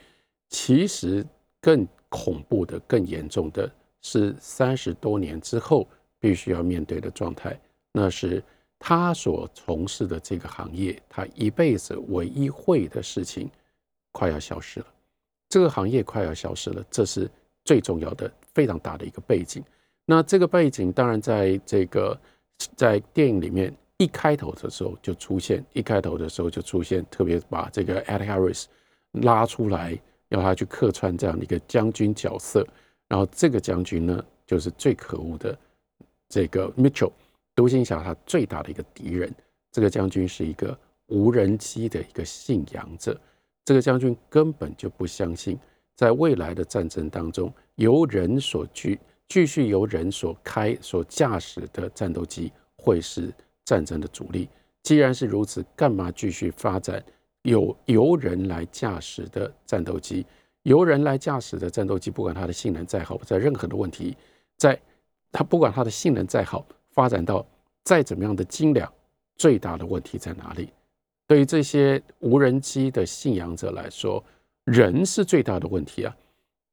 [0.50, 1.24] 其实
[1.62, 5.88] 更恐怖的、更严重的是三十多年之后
[6.20, 7.58] 必须要面对的状态，
[7.90, 8.44] 那是
[8.78, 13.48] 他所从事的这个行业，他一辈子唯一会的事情
[14.10, 14.86] 快要消失了。
[15.48, 17.30] 这个行业快要消失了，这是
[17.64, 19.64] 最重要的、非常大的一个背景。
[20.04, 22.20] 那这个背景当然在这个
[22.76, 28.64] 在电影里面一开头的时候就出现，一开头的时候就出现，特别把这个 Ed Harris
[29.12, 29.96] 拉出来。
[30.30, 32.66] 要他去客串这样的一个将军角色，
[33.06, 35.54] 然后这个将军呢，就是最可恶的
[36.26, 37.12] 这个 Mitchell，
[37.54, 39.30] 独行侠他最大的一个敌人。
[39.70, 40.74] 这个将军是一个
[41.08, 43.20] 无人机的一个信仰者，
[43.62, 45.58] 这个将军根本就不相信，
[45.94, 53.30] 在未来的战争当中，由人所继继续由人所开所驾驶的战斗机会是
[53.64, 54.48] 战争的主力。
[54.82, 57.02] 既然是如此，干嘛继续发展？
[57.42, 60.24] 有由人来驾驶的战斗机，
[60.62, 64.16] 由人来驾驶的战斗机，不管它的性能再好，在任何的问题，
[64.56, 64.80] 在
[65.32, 67.44] 它不管它的性能再好，发展到
[67.82, 68.88] 再怎么样的精良，
[69.36, 70.68] 最大的问题在哪里？
[71.26, 74.22] 对于这些无人机的信仰者来说，
[74.64, 76.16] 人是最大的问题啊！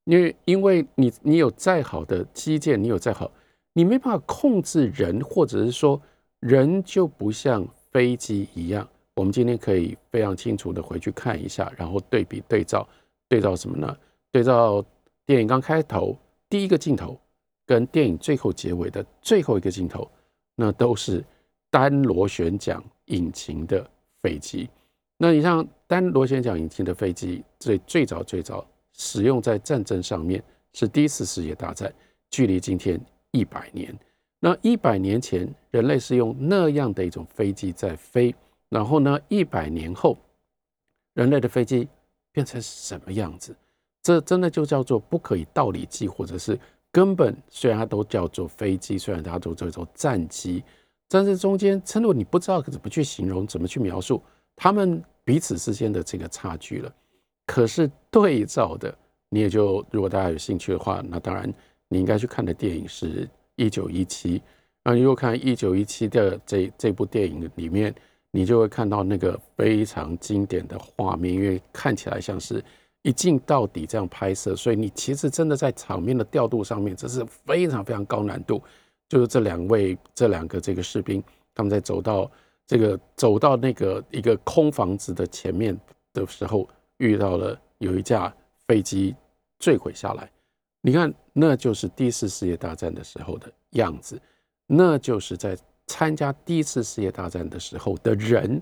[0.04, 3.32] 因为因为你你有再好的基建，你有再好，
[3.74, 6.00] 你没办法控制人，或者是说
[6.40, 8.88] 人就不像飞机一样。
[9.16, 12.88] 我们今天可以非常清楚的回去看一下，然后对比对照，
[13.28, 13.98] 对照什么呢？
[14.32, 14.84] 对照
[15.26, 17.20] 电影刚开头第一个镜头，
[17.66, 20.10] 跟电影最后结尾的最后一个镜头，
[20.56, 21.24] 那都是
[21.70, 23.86] 单螺旋桨引擎的
[24.22, 24.70] 飞机。
[25.18, 31.94] 那你像单螺旋桨引擎的飞机，最最早最早使用在战争上面是第一次世界大战，
[32.30, 32.98] 距离今天
[33.32, 33.94] 一百年。
[34.40, 38.34] 那一百年前，人类是用那样的一种飞机在飞。
[38.70, 40.18] 然后呢，一百年后，
[41.14, 41.88] 人类的飞机
[42.32, 43.56] 变成什么样子？
[44.02, 46.58] 这真的就叫做不可以道理计，或者是
[46.92, 50.64] 根本虽然它都叫做飞机，虽然它都叫做战机，
[51.10, 54.22] 但是中间真的你不知道怎么去形容，怎么去描述
[54.56, 56.94] 他们彼此之间的这个差距了。
[57.46, 58.96] 可是对照的，
[59.30, 61.52] 你也就如果大家有兴趣的话，那当然
[61.88, 63.26] 你应该去看的电影是
[63.60, 64.40] 《一九一七》。
[64.86, 67.94] 那你如果看《一九一七》的这这部电影里面，
[68.32, 72.64] 你就会看到那个非常经典的画面，因为看起来像是
[73.02, 78.64] 一镜到底这样拍摄，所以你其实真的在场面的调度上面，这是非常非常高难度。
[79.10, 81.22] 就是这两位这两个这个士兵，
[81.54, 82.32] 他们在走到
[82.66, 85.78] 这个走到那个一个空房子的前面
[86.14, 88.34] 的时候，遇到了有一架
[88.68, 89.16] 飞机
[89.58, 90.30] 坠毁下来。
[90.82, 94.22] 你看，那就是第一次世界大战的时候的样子，
[94.68, 95.58] 那就是在。
[95.92, 98.62] 参加第一次世界大战的时候的人，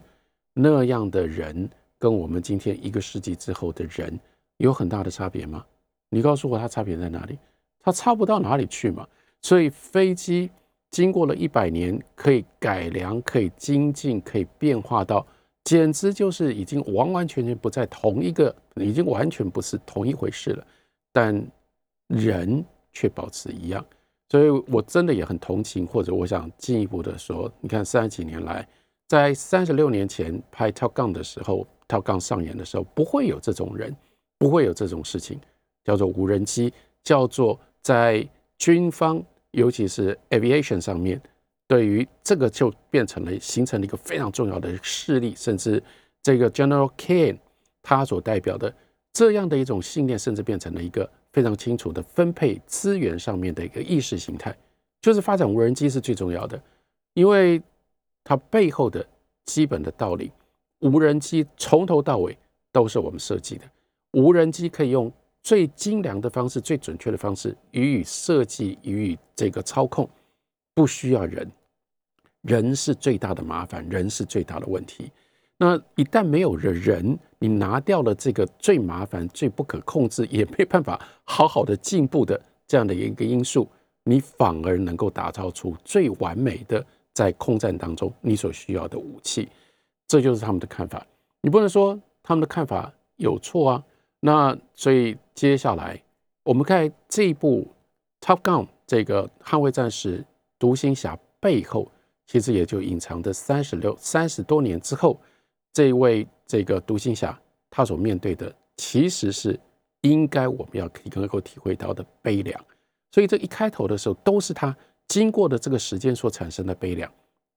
[0.54, 4.18] 那样的人跟我们今天一个世纪之后的人
[4.60, 5.66] 有很大的差别吗？
[6.10, 7.38] 你告诉我，它差别在哪里？
[7.82, 9.06] 它差不到哪里去嘛。
[9.42, 10.50] 所以飞机
[10.90, 15.28] 经过了一百年，可以改良，可以精进，可以变化到，
[15.66, 20.66] 简直就是已经完完全全不在同一个，已经完全不是同一回事了。
[21.12, 21.46] 但
[22.08, 23.86] 人却保持一样。
[24.30, 28.68] 所以，我真的也很同情，或者我想进一步的说，你看三十几年来，
[29.08, 33.96] 在三十六年前拍《Top Gun》的时候，《Top Gun》上演的时候，不会有这种人，
[34.38, 35.40] 不会有这种事情，
[35.86, 36.74] 叫做无人机，
[37.06, 41.22] 叫做在军方，尤其是 aviation 上面，
[41.66, 45.82] 对于这个就变成了形成了一个非常重要的势力，甚至
[46.22, 47.38] 这个 General Kane
[47.82, 48.76] 他所代表的
[49.14, 51.10] 这样的一种信念，甚至变成了一个。
[51.38, 54.58] 非常清楚的分配资源上面的一个意识形态，
[55.00, 56.60] 就是发展无人机是最重要的，
[57.14, 57.62] 因为
[58.24, 59.08] 它背后的
[59.46, 60.32] 基本的道理，
[60.80, 62.36] 无人机从头到尾
[62.72, 63.66] 都是我们设计的，
[64.14, 70.10] 无人机可以用最精良的方式、最准确的方式予以设计、予以这个操控，
[70.74, 71.48] 不需要人，
[72.42, 75.12] 人是最大的麻烦，人是最大的问题。
[75.56, 83.70] 那一旦没有了人，你拿掉了这个最麻烦、最不可控制，也没办法好好的进步的这样的一个因素，
[84.04, 89.48] 你反而能够打造出最完美的在空战当中你所需要的武器。
[90.08, 91.06] 这就是他们的看法。
[91.42, 93.84] 你不能说他们的看法有错啊。
[94.20, 96.02] 那所以接下来
[96.44, 97.68] 我们看这一部
[98.28, 100.22] 《Top Gun》这个《捍卫战士》
[100.58, 101.92] 独行侠背后，
[102.26, 105.22] 其实也就隐藏着三十六三十多年之后。
[105.78, 109.60] 这一位这个独行侠，他所面对的其实是
[110.02, 112.60] 应该我们要能够体会到的悲凉。
[113.12, 114.76] 所以这一开头的时候，都是他
[115.08, 117.08] 经过的这个时间所产生的悲凉。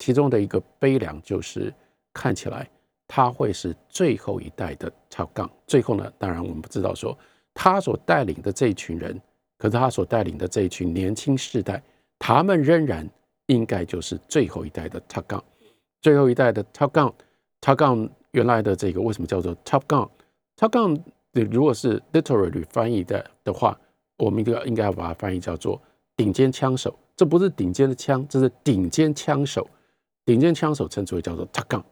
[0.00, 1.72] 其中的一个悲凉就是
[2.12, 2.68] 看起来
[3.09, 5.48] 他会是最后一代的 Top Gun。
[5.66, 7.16] 最后呢，当然我们不知道说
[7.54, 9.18] 他所带领的这一群人，
[9.56, 11.83] 可是他所带领的这一群年轻世代，
[12.18, 13.09] 他们仍然
[13.46, 15.40] 应该就是最后一代的 Top Gun。
[16.02, 17.14] 最后一代的 Top Gun。
[17.60, 21.00] Top Gun 原来的这个为什么叫做 Top Gun？Top Gun
[21.32, 23.78] 如果是 literally 翻译的的话，
[24.18, 25.80] 我们应该应该要把它翻译叫做
[26.16, 26.98] 顶尖枪手。
[27.16, 29.68] 这不是顶尖的枪，这是顶尖枪手。
[30.24, 31.82] 顶尖枪手称之为叫做 Top Gun。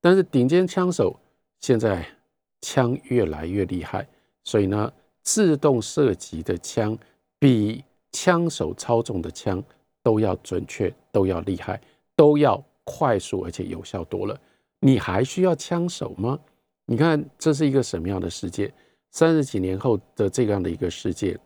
[0.00, 1.14] 但是顶尖枪手
[1.60, 2.04] 现在
[2.60, 4.06] 枪越来越厉害，
[4.42, 6.98] 所以呢，自动射击的枪
[7.38, 9.62] 比枪手操纵的枪
[10.02, 11.80] 都要准确，都要厉害，
[12.16, 14.38] 都要快速，而且有效多了。
[14.84, 16.36] 你还需要枪手吗？
[16.86, 18.72] 你看，这是一个什么样的世界？
[19.12, 21.38] 三十几年后的这样的一个世界，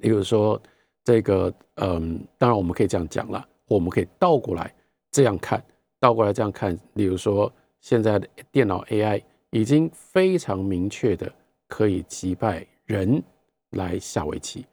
[0.00, 0.60] 比如说
[1.04, 4.74] 这个，嗯，当然我们可以这样讲了，我们可以倒过来
[5.12, 5.62] 这样看，
[6.00, 6.76] 倒过来这样看。
[6.94, 11.32] 例如说，现在的电脑 AI 已经非常明确的
[11.68, 13.22] 可以击败人
[13.70, 14.66] 来下围棋，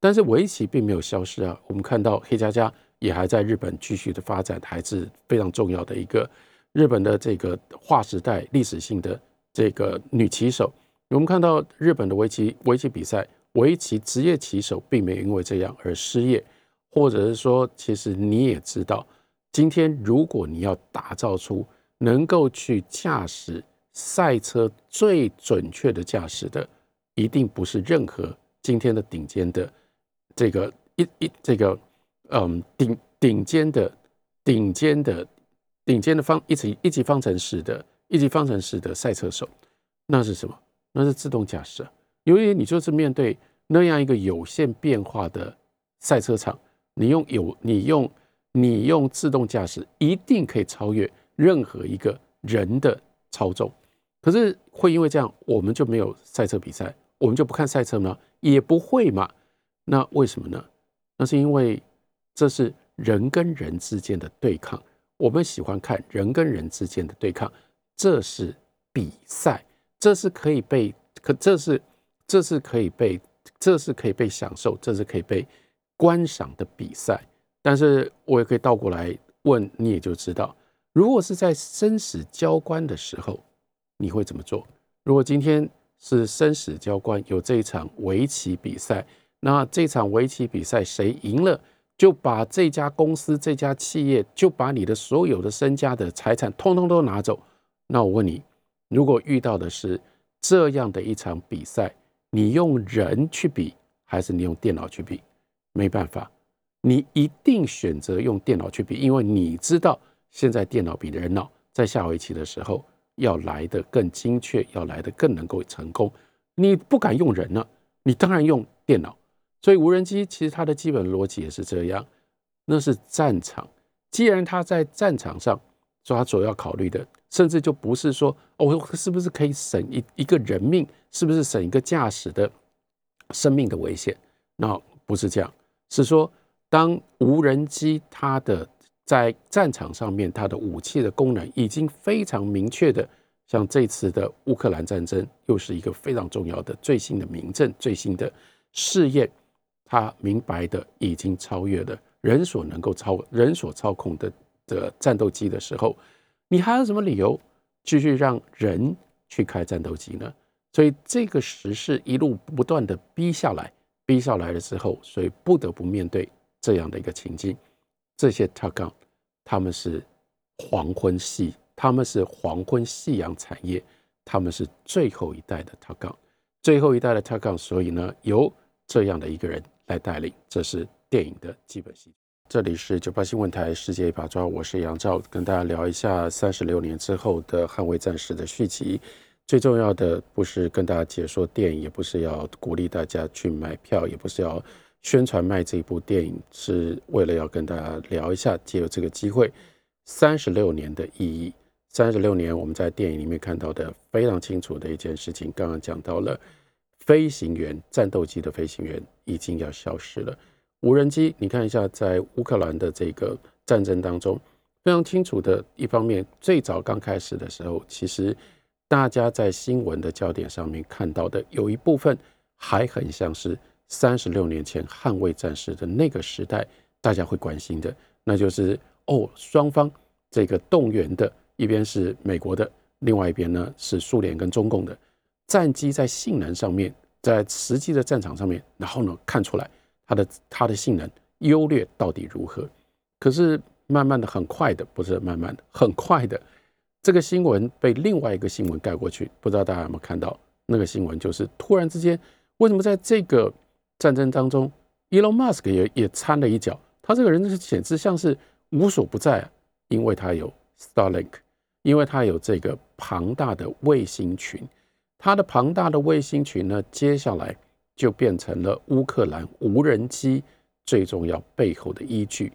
[0.00, 1.56] 但是围棋并没有消失啊。
[1.68, 6.28] 我们看到黑嘉嘉也还在日本继续的发展，还是非常重要的一个。
[6.72, 9.20] 日本的这个划时代历史性的
[9.52, 10.72] 这个女棋手，
[11.08, 16.44] 我们看到日本的围棋围棋比赛，围棋职业棋手并没有因为这样而失业，
[16.90, 19.04] 或者是说，其实你也知道，
[19.50, 21.66] 今天如果你要打造出
[21.98, 26.68] 能够去驾驶赛车最准确的驾驶的，
[27.16, 29.72] 一定不是任何今天的顶尖的
[30.36, 31.76] 这个一一这个
[32.28, 33.92] 嗯顶顶尖的
[34.44, 35.26] 顶尖的。
[35.90, 39.48] 顶尖的方一级一级方程式的一级方程式的赛车手，
[40.06, 40.56] 那是什么？
[40.92, 41.84] 那是自动驾驶。
[42.22, 45.52] 由于你就是面对那样一个有限变化的
[45.98, 46.56] 赛车场，
[46.94, 48.08] 你用有你用
[48.52, 52.96] 你用自动驾驶，一定可以超越任何一个人的
[53.32, 53.68] 操纵。
[54.22, 58.16] 可是会因为这样，我们就没有赛车比赛，我们就不看赛车吗？
[58.38, 59.28] 也不会嘛。
[59.84, 60.64] 那为什么呢？
[61.16, 61.82] 那是因为
[62.32, 64.80] 这是人跟人之间的对抗。
[65.20, 67.52] 我们喜欢看人跟人之间的对抗，
[67.94, 68.56] 这是
[68.90, 69.62] 比赛，
[69.98, 71.80] 这是可以被可这是
[72.26, 73.20] 这是可以被
[73.58, 75.46] 这是可以被享受，这是可以被
[75.94, 77.22] 观赏的比赛。
[77.60, 80.56] 但是我也可以倒过来问，你也就知道，
[80.94, 83.38] 如果是在生死交关的时候，
[83.98, 84.66] 你会怎么做？
[85.04, 89.06] 如果今天是生死交关，有这一场围棋比赛，
[89.40, 91.60] 那这场围棋比赛谁赢了？
[92.00, 97.38] 就把这家公司、这家企业，就把你的所有的身家的财产，通通都拿走。
[97.88, 98.42] 那我问你，
[98.88, 100.00] 如果遇到的是
[100.40, 101.94] 这样的一场比赛，
[102.30, 103.74] 你用人去比，
[104.06, 105.20] 还是你用电脑去比？
[105.74, 106.30] 没办法，
[106.80, 112.82] 你一定选择用电脑去比，因为你知道现在电脑比人脑在下围棋的时候
[113.16, 116.10] 要来得更精确，要来得更能够成功。
[116.54, 117.62] 你不敢用人呢，
[118.02, 119.14] 你当然用电脑。
[119.62, 122.04] 所以无人机其实它的基本逻辑也是这样，
[122.64, 123.68] 那是战场。
[124.10, 125.60] 既然它在战场上，
[126.02, 132.50] 所以它主要考虑的，甚至就不是说哦，是不是可以省一一个人命，是不是省一个驾驶的
[133.30, 134.16] 生命的危险？
[134.56, 135.52] 那不是这样，
[135.90, 136.30] 是说
[136.68, 138.68] 当无人机它的
[139.04, 143.08] 在战场上面，它的武器的功能已经非常明确的，
[143.46, 148.32] 像这次的乌克兰战争，又是一个非常重要的最新的明证、最新的
[148.72, 149.30] 试验。
[149.90, 154.32] 他明白的已经超越了人所能够操人所操控的
[154.68, 155.96] 的战斗机的时候，
[156.46, 157.38] 你还有什么理由
[157.82, 158.94] 继续让人
[159.28, 160.32] 去开战斗机呢？
[160.72, 163.72] 所以这个时势一路不断的逼下来，
[164.06, 166.28] 逼下来了之后，所以不得不面对
[166.60, 167.56] 这样的一个情境。
[168.16, 168.92] 这些 t a g
[169.44, 170.00] 他们是
[170.58, 173.82] 黄昏系，他们是黄昏夕阳产业，
[174.24, 176.16] 他们是最后一代的 t a g
[176.62, 178.52] 最后一代的 t a g 所以呢，由
[178.86, 179.60] 这样的一个人。
[179.90, 182.12] 来带领，这是电影的基本戏。
[182.48, 189.00] 这里是九八新闻台世界一把抓，我是杨照，跟大家聊一下三十六年之后的捍卫战士的续集。
[189.48, 194.62] 最重要的不是跟大家解说电影，也不是要鼓励大家去买票，也不是要
[195.02, 199.52] 宣传卖这部电影，是为了要跟大家聊一下，借由这个机会，
[200.04, 201.52] 三十六年的意义。
[201.88, 206.38] 三十六年，我们在电影里面看到的非常清楚的一件事情，刚刚讲到了。
[207.10, 210.38] 飞行员、战斗机的飞行员已经要消失了。
[210.82, 214.40] 无人机，你看一下，在乌克兰的这个战争当中，
[214.84, 218.36] 非常清楚的一方面，最早刚开始的时候，其实
[218.86, 222.16] 大家在新闻的焦点上面看到的，有一部分
[222.54, 226.64] 还很像是三十六年前捍卫战士的那个时代，
[227.00, 227.92] 大家会关心的，
[228.22, 229.90] 那就是哦，双方
[230.30, 232.70] 这个动员的一边是美国的，
[233.00, 234.96] 另外一边呢是苏联跟中共的。
[235.48, 239.70] 战机在性能上面，在实际的战场上面，然后呢，看出来
[240.06, 242.68] 它的它的性能优劣到底如何？
[243.18, 246.40] 可是慢慢的，很快的，不是慢慢的，很快的，
[247.02, 249.30] 这个新闻被另外一个新闻盖过去。
[249.40, 251.18] 不知道大家有没有看到那个新闻？
[251.18, 252.18] 就是突然之间，
[252.58, 253.52] 为什么在这个
[253.98, 254.70] 战争当中
[255.10, 256.78] ，Elon Musk 也也掺了一脚？
[257.02, 258.36] 他这个人是简直像是
[258.70, 259.50] 无所不在啊，
[259.88, 261.32] 因为他有 Starlink，
[261.82, 264.66] 因为他有这个庞大的卫星群。
[265.22, 267.54] 它的庞大的卫星群呢，接下来
[267.94, 270.42] 就变成了乌克兰无人机
[270.86, 272.50] 最重要背后的依据。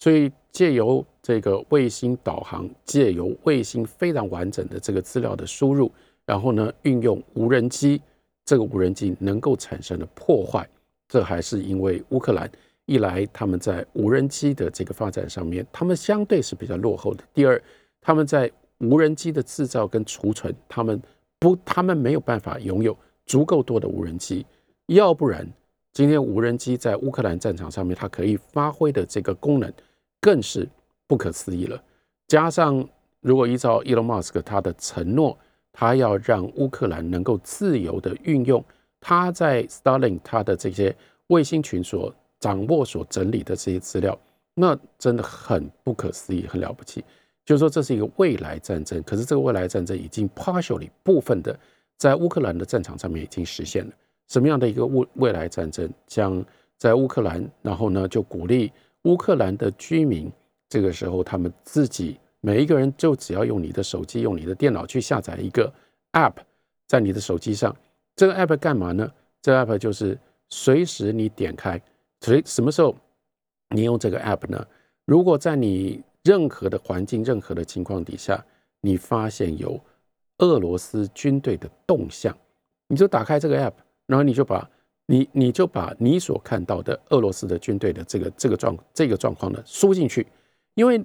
[0.00, 5.92] 所以借由这个卫星导航，借由卫星非常完整的这个资料的输入，
[6.26, 8.02] 然后呢，运用无人机，
[8.44, 10.68] 这个无人机能够产生的破坏，
[11.08, 12.50] 这还是因为乌克兰
[12.86, 17.22] 一来他们在无人机的这个发展上面，他们相对是比较落后的。
[17.32, 17.62] 第二，
[18.00, 21.00] 他们在无人机的制造跟储存，他们。
[21.38, 22.96] 不，他们没有办法拥有
[23.26, 24.44] 足够多的无人机，
[24.86, 25.46] 要不然
[25.92, 29.72] 今天无人机在乌克兰战场上面，它可以发挥的这个功能
[30.20, 30.68] 更是
[31.06, 31.82] 不可思议了。
[32.26, 32.86] 加上
[33.20, 35.36] 如果依照 Elon Musk 他的承诺，
[35.72, 38.64] 他要让乌克兰能够自由的运用
[39.00, 40.94] 他在 Starlink 他的这些
[41.28, 44.18] 卫星群所掌握、所整理的这些资料，
[44.54, 47.04] 那真的很不可思议，很了不起。
[47.48, 51.58] 就是说，这是一个未来战争，可是这个未来战争已经 partially 部分的
[51.96, 53.92] 在乌克兰的战场上面已经实现了。
[54.26, 55.90] 什么样的一个未未来战争？
[56.06, 56.44] 将
[56.76, 58.70] 在乌克兰，然后呢，就鼓励
[59.04, 60.30] 乌克兰的居民，
[60.68, 65.72] 这个时候他们自己每一个人就只要用你的手机、用你的电脑去下载一个
[66.12, 66.34] app，
[66.86, 67.74] 在你的手机上，
[68.14, 69.10] 这个 app 干嘛呢？
[69.40, 70.18] 这个 app 就是
[70.50, 71.80] 随时你点开，
[72.20, 72.94] 随什么时候
[73.74, 74.62] 你用这个 app 呢？
[75.06, 78.44] 如果在你任何的环境、任何的情况底下，
[78.82, 79.80] 你发现有
[80.40, 82.36] 俄罗斯军队的动向，
[82.86, 83.72] 你就打开这个 app，
[84.04, 84.68] 然后你就把
[85.06, 90.26] 你你就把你所看到的俄罗斯的军队的这个这个状这个状况呢输进去，
[90.74, 91.02] 因为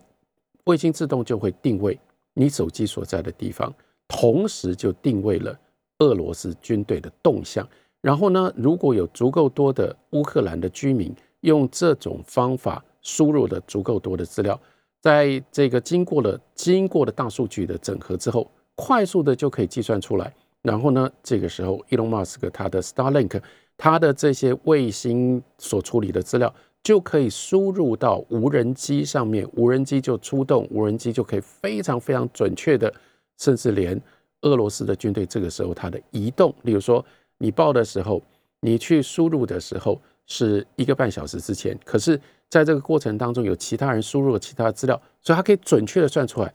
[0.65, 1.97] 卫星自动就会定位
[2.34, 3.74] 你手机所在的地方，
[4.09, 5.57] 同时就定位了
[5.99, 7.65] 俄罗斯军队的动向。
[8.01, 14.59] 然后呢，如果有足够多的乌克兰的居民用这种方法输入了足够多的资料，
[15.04, 20.34] 在这个经过了经过了大数据的整合之后，快速的就可以计算出来。
[20.62, 23.41] 然后呢，这个时候，Elon Musk 他的 Starlink，
[23.78, 26.51] 他的这些卫星所处理的资料。
[26.82, 32.93] 就可以输入到无人机上面，无人机就出动，无人机就可以非常非常准确的，
[33.38, 33.97] 甚至连
[34.41, 37.04] 俄罗斯的军队这个时候它的移动，例如说
[37.38, 38.22] 你报的时候，
[38.60, 42.20] 你去输入的时候是一个半小时之前，可是
[42.50, 46.54] 在这个过程当中有其他人输入了其他的资料，所以它可以准确的算出来，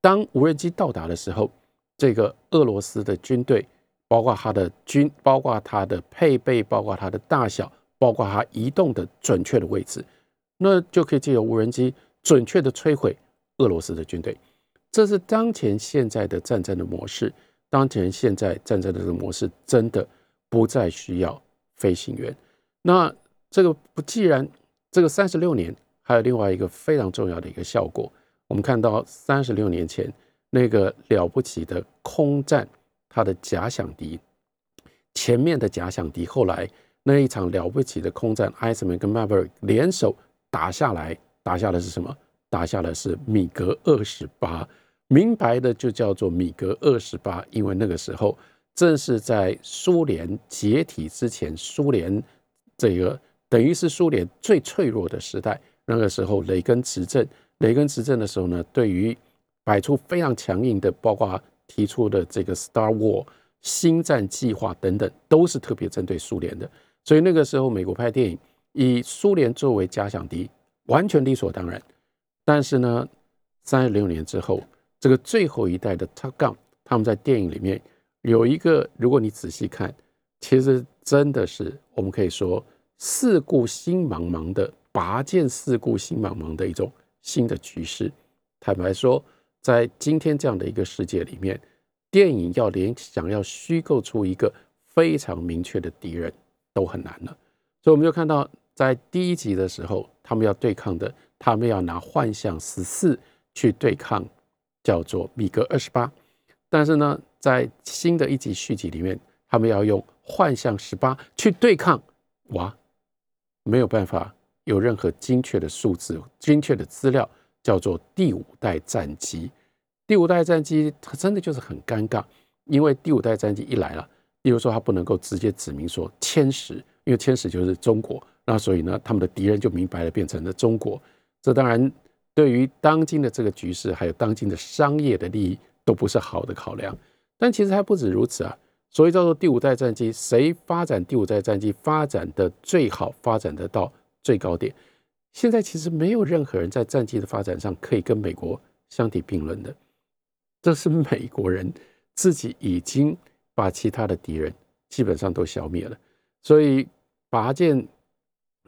[0.00, 1.50] 当无人机到达的时候，
[1.96, 3.66] 这个俄罗斯的军队，
[4.06, 7.70] 包括它的军，包括它的配备，包括它的大小。
[8.00, 10.04] 包括它移动的准确的位置，
[10.56, 11.92] 那就可以借由无人机
[12.22, 13.16] 准确的摧毁
[13.56, 14.38] 俄罗斯的军队。
[14.92, 17.34] 这是当前现在的战争的模式。
[17.68, 20.06] 当前现在战争的这个模式真的
[20.48, 21.42] 不再需要
[21.74, 22.32] 飞行员。
[22.82, 23.12] 那
[23.50, 24.48] 这个不，既然
[24.90, 28.12] 这个三十六年还有另外一个非常重要的一个效果，
[28.46, 30.12] 我们看到三十六年前
[30.50, 32.68] 那个了不起的空战，
[33.08, 34.18] 它的假想敌，
[35.14, 36.68] 前面的假想敌后来。
[37.04, 40.14] 那一场了不起的空战，艾斯曼跟 Maverick 联手
[40.50, 42.14] 打下来，打下的是什么？
[42.50, 44.68] 打下的是米格二十八，
[45.06, 48.36] 明白的就叫做米格二十八，因为那个时候
[48.74, 52.22] 正是在苏联解体之前，苏联
[52.76, 53.18] 这个
[53.48, 55.60] 等于是苏联最脆弱的时代。
[55.84, 57.26] 那个时候，雷根执政，
[57.58, 59.16] 雷根执政的时候呢，对于
[59.64, 63.26] 摆出非常强硬的，包括提出的这个 Star War
[63.62, 66.70] 星战计划等等，都是特别针对苏联的。
[67.04, 68.38] 所以那个时候，美国拍电影
[68.72, 70.50] 以苏联作为假想敌，
[70.88, 71.80] 完全理所当然。
[72.44, 73.08] 但是呢，
[73.64, 74.62] 三十六年之后，
[75.00, 77.80] 这个最后一代的 Top Gun，他们在电影里面
[78.22, 79.94] 有一个，如果你仔细看，
[80.40, 82.62] 其实真的是我们可以说
[82.98, 86.92] 四顾心茫茫的拔剑，四顾心茫茫的一种
[87.22, 88.12] 新的局势。
[88.60, 89.24] 坦白说，
[89.62, 91.60] 在今天这样的一个世界里面，
[92.10, 94.52] 电影要连想要虚构出一个
[94.88, 96.32] 非常明确的敌人。
[96.74, 97.36] 都很难了，
[97.82, 103.18] 所以我们就看到，在第一集的时候，他们要对抗的，他们要拿幻象十四
[103.52, 104.24] 去对抗，
[104.84, 106.12] 叫做米格二十八。
[106.70, 109.18] 但是呢，在新的一集续集里面，
[109.48, 112.00] 他们要用幻象十八去对抗，
[112.50, 112.72] 哇，
[113.64, 114.34] 没有办法
[114.64, 117.28] 有任何精确的数字、精确的资料，
[117.62, 119.50] 叫做第五代战机。
[120.06, 122.24] 第五代战机它真的就是很尴尬，
[122.64, 124.08] 因为第五代战机一来了。
[124.40, 131.00] 比如说，它不能够直接指明说歼十，因为歼十就是中国，那所以呢，他们的敌人就明白了，变成了中国。
[131.42, 131.92] 这当然
[132.34, 136.96] 对于当今的这个局势，还有当今的商业的利益，都不是好的考量。
[137.36, 138.56] 但其实还不止如此啊，
[138.90, 144.74] 所以叫做第五代战机，谁发展第五代战机发展的最好，发展得到最高点？
[145.32, 149.74] 现在其实没有任何人在战机的发展上可以跟美国相提并论的，
[150.62, 151.72] 这是美国人
[152.14, 153.16] 自己已经。
[153.58, 154.54] 把其他的敌人
[154.88, 155.98] 基本上都消灭了，
[156.42, 156.86] 所以
[157.28, 157.88] 拔剑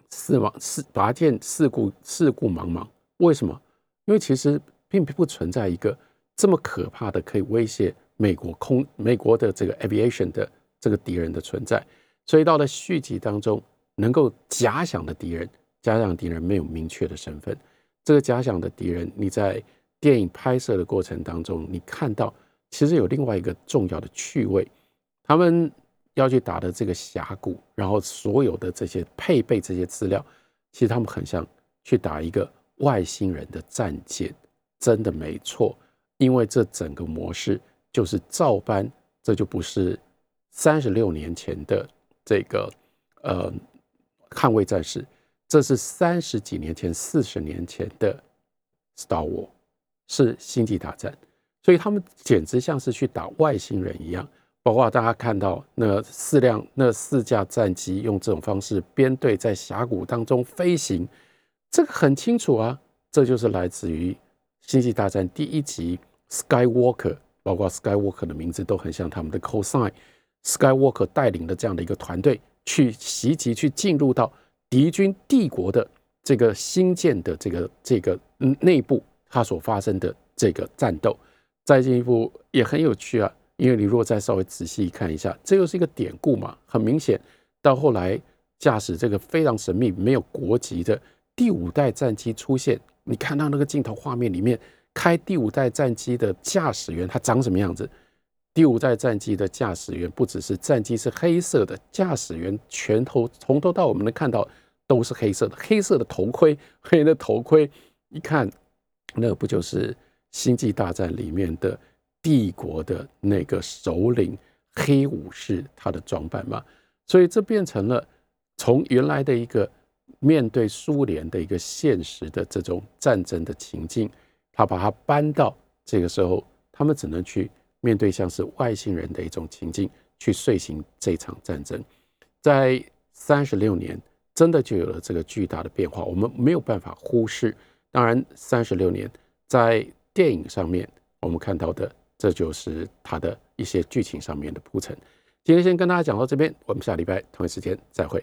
[0.08, 2.84] 四茫四拔剑四顾四顾茫茫。
[3.18, 3.62] 为什么？
[4.06, 5.96] 因为其实并不存在一个
[6.34, 10.46] 这么可怕的可以威胁美国空美国的这个 aviation 的
[10.78, 11.82] 这个敌人的存在。
[12.26, 13.62] 所以到了续集当中，
[13.94, 15.48] 能够假想的敌人，
[15.80, 17.56] 假想敌人没有明确的身份。
[18.04, 19.62] 这个假想的敌人，你在
[19.98, 22.32] 电影拍摄的过程当中，你看到
[22.70, 24.70] 其实有另外一个重要的趣味。
[25.22, 25.72] 他们
[26.14, 30.24] 要去打的这个峡谷，然后所有的这些配备这些资料，
[30.72, 31.46] 其实他们很像
[31.84, 34.34] 去打一个外星人的战舰，
[34.78, 35.74] 真的没错。
[36.18, 37.58] 因为这整个模式
[37.92, 38.90] 就是照搬，
[39.22, 39.98] 这就不是
[40.50, 41.88] 三十六年前的
[42.24, 42.70] 这个
[43.22, 43.52] 呃
[44.30, 45.04] 捍卫战士，
[45.48, 48.22] 这是三十几年前、四十年前的
[48.96, 49.48] Star War，
[50.06, 51.16] 是星际大战，
[51.62, 54.28] 所以他们简直像是去打外星人一样。
[54.62, 61.08] 包括大家看到那四辆、那四架战机用这种方式编队在峡谷当中飞行，
[61.70, 62.78] 这个很清楚啊，
[63.10, 64.12] 这就是来自于
[64.60, 69.92] 《星际大战》第一集 Skywalker，包括 Skywalker 的名字都很像他们的 cosine。
[70.44, 74.32] Skywalker 带领的这样的一个团队去袭击、去进入到
[74.68, 75.86] 敌军帝国的
[76.22, 78.18] 这个新建的这个这个
[78.60, 81.16] 内部，它所发生的这个战斗。
[81.64, 83.32] 再进一步也很有趣啊。
[83.56, 86.56] 因为你如果再稍微仔细看一下，这又是一个典故嘛。
[86.64, 87.20] 很明显，
[87.60, 88.18] 到后来
[88.58, 90.98] 驾驶这个非常神秘、没有国籍的
[91.36, 94.58] 第五代战机出现，你看到那个镜头画面里面，
[94.94, 97.88] 开第五代战机的驾驶员他长什么样子？
[98.52, 104.46] 第五代战机的驾驶员不只是战机是黑色的，驾驶员全头从头到我们能看到
[104.86, 107.70] 都是黑色的，黑色的头盔，黑的头盔，
[108.08, 108.50] 一看
[109.14, 109.92] 那不就是
[110.32, 111.78] 《星际大战》里面的
[112.20, 114.36] 帝国的那个首领
[114.74, 116.62] 黑武士他的装扮吗？
[117.06, 118.04] 所以这变成了
[118.56, 119.70] 从原来的一个
[120.18, 124.10] 面对苏联的一个现实的这种战争的情境，
[124.52, 127.50] 他把它搬到这个时候，他们只能去。
[127.82, 129.88] 面对像是外星人的一种情境
[130.18, 131.82] 去遂行这场战争，
[132.42, 132.78] 在
[133.10, 133.98] 三十六年
[134.34, 137.56] 真的就有了这个巨大的变化，我们没有办法忽视。
[137.90, 139.10] 当然，三十六年
[139.46, 139.82] 在
[140.12, 140.86] 电影上面
[141.20, 144.94] 我们看到的，这就是它的一些剧情上面的铺陈。
[145.42, 148.22] 今天先跟大家讲到这边，我们下礼拜同一时间再会。